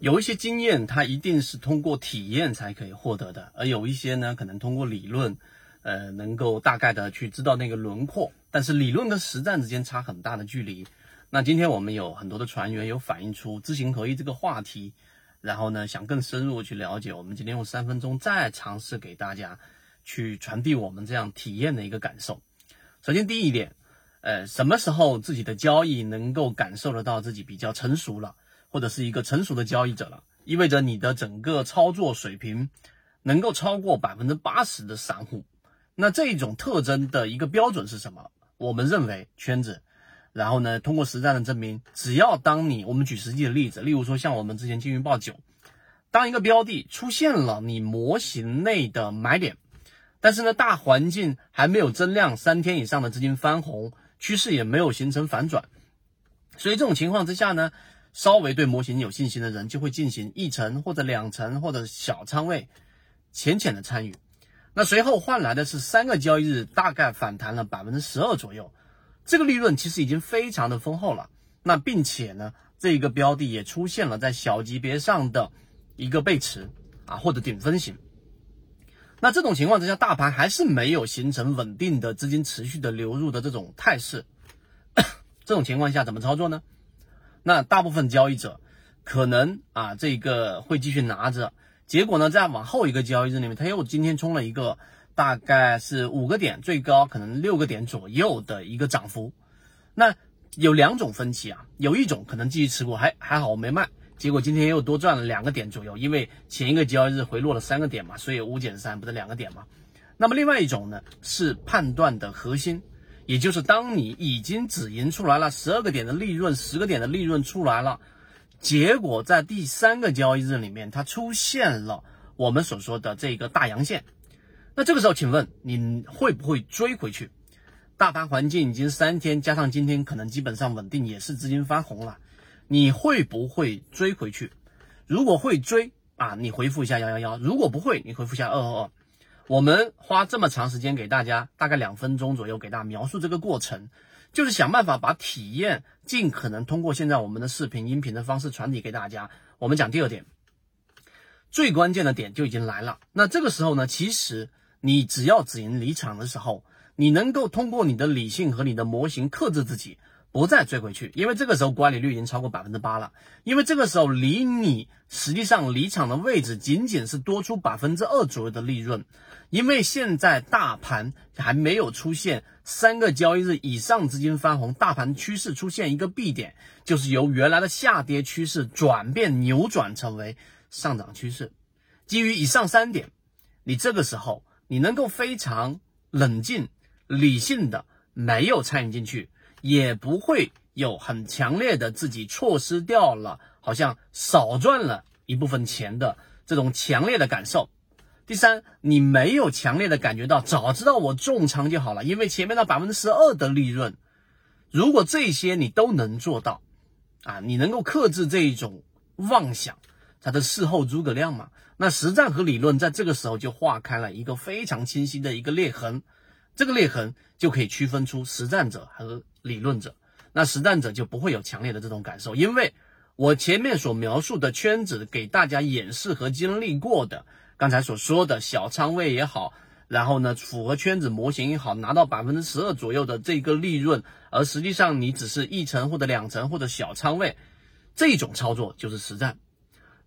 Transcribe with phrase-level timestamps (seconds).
[0.00, 5.36] 有一些经验，它一定是通过体验才可以获得的，而有一些呢，可能通过理论，
[5.82, 10.86] 呃，能够大概的去知道那个轮廓，但是理论跟实战之间差很大的距离。
[11.28, 14.94] 那今天我们有很多的船员有反映出知行合一这个话题，
[15.42, 19.58] 然后呢，想更深入去了解，我们今天用三分钟再尝试给大家
[20.02, 22.40] 去传递我们这样体验的一个感受。
[23.02, 23.74] 首先第一点。
[24.22, 28.34] 呃，什么时候自己的交易能够感受得到自己比较成熟了，
[28.70, 30.22] 或者是一个成熟的交易者了？
[30.44, 32.70] 意味着你的整个操作水平
[33.22, 35.44] 能够超过百分之八十的散户。
[35.94, 38.30] 那这种特征的一个标准是什么？
[38.56, 39.82] 我们认为圈子。
[40.32, 45.38] 然后呢，通过实战的证明，只要当你我们举实际的例子，例如说像我们之前金鱼报九，
[46.10, 49.56] 当一个标的出现了你模型内的买点，
[50.20, 53.92] 但是呢，大环境还没有增量三天以上的资金翻红。
[54.22, 55.64] 趋势也没有形成反转，
[56.58, 57.72] 所以这种情况之下呢，
[58.12, 62.68] 稍微对模型有信心的人就会进行一层或者两层或者小仓位
[63.32, 64.16] 浅浅的参与，
[64.74, 68.72] 那随后换来的是三个交易日大概反弹了百分之十二左右，
[69.24, 71.30] 这个利润其实已经非常的丰厚了。
[71.62, 75.52] 那并且呢，这一个标的也出现了在小级别上的
[75.94, 76.70] 一个背驰
[77.06, 77.98] 啊或者顶分型。
[79.20, 84.24] 那这种情况之下，大盘还是没有形成稳定的资金持续的流入的这种态势。
[85.44, 86.62] 这种情况下怎么操作呢？
[87.42, 88.60] 那大部分交易者
[89.04, 91.52] 可能啊，这个会继续拿着，
[91.86, 94.78] 结果呢，再往后一个交易日里面，他又今天冲了一个
[95.14, 99.32] 大概是五个点，最高可能六个点左右的一个涨幅。
[99.94, 100.14] 那
[100.56, 103.88] 有两种分歧啊，有一种可能继续持股，还还好我没卖。
[104.16, 109.64] 结果今天又多赚了两个点左右，因为前一个交易日回落了三个点嘛，所以五减三不是两个点嘛。
[110.18, 112.82] 那么另外一种呢是判断的核心，
[113.30, 118.00] 也就是当你已经止盈出来了十二个点的利润，十个点的利润出来了，
[118.58, 122.02] 结果在第三个交易日里面它出现了
[122.34, 124.02] 我们所说的这个大阳线，
[124.74, 127.30] 那这个时候请问你会不会追回去？
[127.96, 132.18] 大盘环境已经三天加上今天可能基本上稳定，也是资金翻红了。
[132.66, 134.50] 你会不会追回去？
[135.06, 138.90] 如果会追啊，你回复一下幺幺幺；如果不会，你回复一下二二二。
[139.50, 143.88] 我们花这么长时间给大家，大概两分钟左右给大家描述这个过程，
[144.32, 149.28] 就是想办法把体验尽可能通过现在我们的视频、音频的方式传递给大家。
[149.58, 150.24] 我们讲第二点，
[151.50, 153.00] 最关键的点就已经来了。
[153.12, 154.50] 那这个时候呢，其实
[154.82, 156.62] 你只要止盈离场的时候，
[156.94, 159.98] 你能够通过你的理性和你的模型克制自己。
[160.32, 163.12] 不再追回去，因为这个时候管理率已经超过百分之八了。
[163.42, 169.04] 因为这个时候离你实际上离场的位置仅仅是多出百分之二左右的利润。
[169.50, 176.54] 因为现在大盘还没有出现三个交易日以上资金翻红，大盘趋势出现一个 B 点，
[176.84, 180.36] 就是由原来的下跌趋势转变扭转成为
[180.70, 181.50] 上涨趋势。
[182.06, 183.10] 基于以上三点，
[183.64, 185.80] 你这个时候你能够非常
[186.12, 186.68] 冷静、
[187.08, 189.28] 理性的没有参与进去。
[189.60, 196.16] 也不会有很强烈的自己错失掉了，好像少赚了一部分钱的
[196.46, 197.68] 这种强烈的感受。
[198.26, 203.96] 第三，你没有强烈的感觉到，早知道我重仓就好了，因为前面的百分之十二的利润，
[204.70, 206.62] 如果这些你都能做到，
[207.24, 208.84] 啊，你能够克制这一种
[209.16, 209.78] 妄想，
[210.22, 216.02] 它的事后诸葛亮嘛，那实战和理论在这个时候就划开了一个非常清晰的一个裂痕。
[216.54, 219.94] 这个裂痕就可以区分出实战者和理论者。
[220.32, 222.72] 那实战者就不会有强烈的这种感受，因为
[223.16, 229.52] 我前面所描述的圈子给大家演示和经历过的，刚才所说的小仓位也好，
[229.88, 237.36] 然后呢符合圈子模型也好，拿到百分之十二左右的这个利润，而实际上你只是一层或者两层或者小仓位，
[237.96, 239.36] 这种操作就是实战。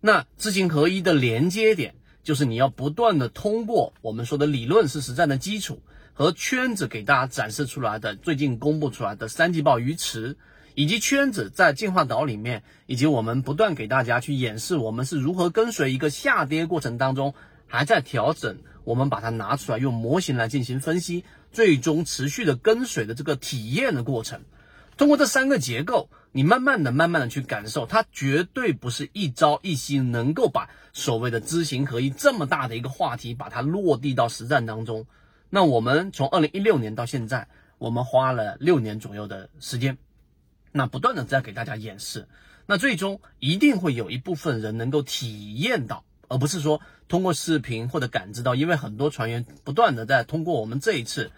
[0.00, 5.82] 那知行合一的连接点，就是你要不断的通过我们说的理论是实战的基础。
[6.16, 10.36] 和圈子给大家展示出来的最近公布出来的三季报鱼池，
[10.76, 17.34] 以及圈子在进化岛里面，以及我们不断给大家去演示我们是如何跟随一个下跌过程当中
[17.66, 24.42] 还在调整，我们把它拿出来用模型来进行分析，最终持续的跟随的这个体验的过程。
[24.96, 35.04] 通过这三个结构，你慢慢的、慢慢的去感受，它绝对不是一朝一夕能够把所谓的知行合一这么大的一个话题把它落地到实战当中。
[35.54, 37.46] 那我们从二零一六年到现在，
[37.78, 39.98] 我们花了六年左右的时间，
[40.72, 42.26] 那不断的在给大家演示，
[42.66, 51.30] 那最终一定会有一部分人能够体验到，而不是说通过视频或者感知到，因为很多船员不断的在通过我们这一次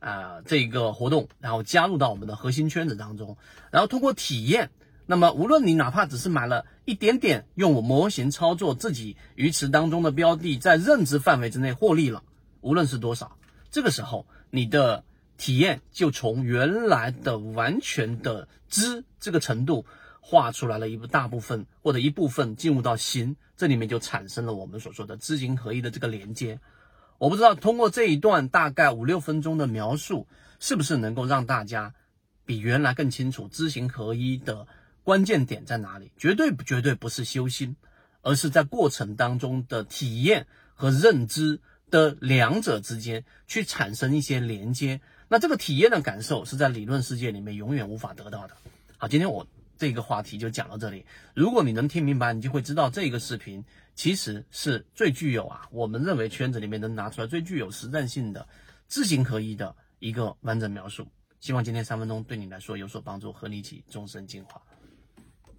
[0.00, 3.36] 啊这个活动，然后加入到我们的核心圈子当中，
[3.70, 4.70] 然后通过体验
[5.06, 12.24] 那么无论你哪怕只是买了一点点，用我模型操作自己鱼池当中的标的，在认知范围之内获利了，
[12.60, 13.36] 无论是多少，
[13.72, 15.02] 这个时候你的
[15.36, 19.84] 体验就从原来的完全的知这个程度，
[20.20, 26.60] 画出来了一部大部分或者一部分进入到行，这里面就产生了我们所说的知行合一的这个连接。
[27.18, 30.28] 我不知道通过这一段大概五六分钟的描述，
[30.60, 31.94] 是不是能够让大家
[32.44, 34.68] 比原来更清楚知行合一的。
[35.04, 36.12] 关键点在哪里？
[36.16, 37.74] 绝对绝对不是修心，
[38.20, 41.58] 而是在过程当中的体验和认知
[41.92, 45.00] 的两者之间去产生一些连接。
[45.28, 48.56] 那这个体验的感受是在理论世界里面永远无法得到的。
[48.96, 49.46] 好，今天我
[49.78, 51.04] 这个话题就讲到这里。
[51.34, 58.48] 如果你能听明白，你就会知道这个视频其实是最具有啊，我们认为圈子里面能拿出来最具有实战性的
[58.88, 61.06] 知行合一的一个完整描述。
[61.40, 64.62] 希望今天三分钟对你来说有所帮助，和你一起终身进化。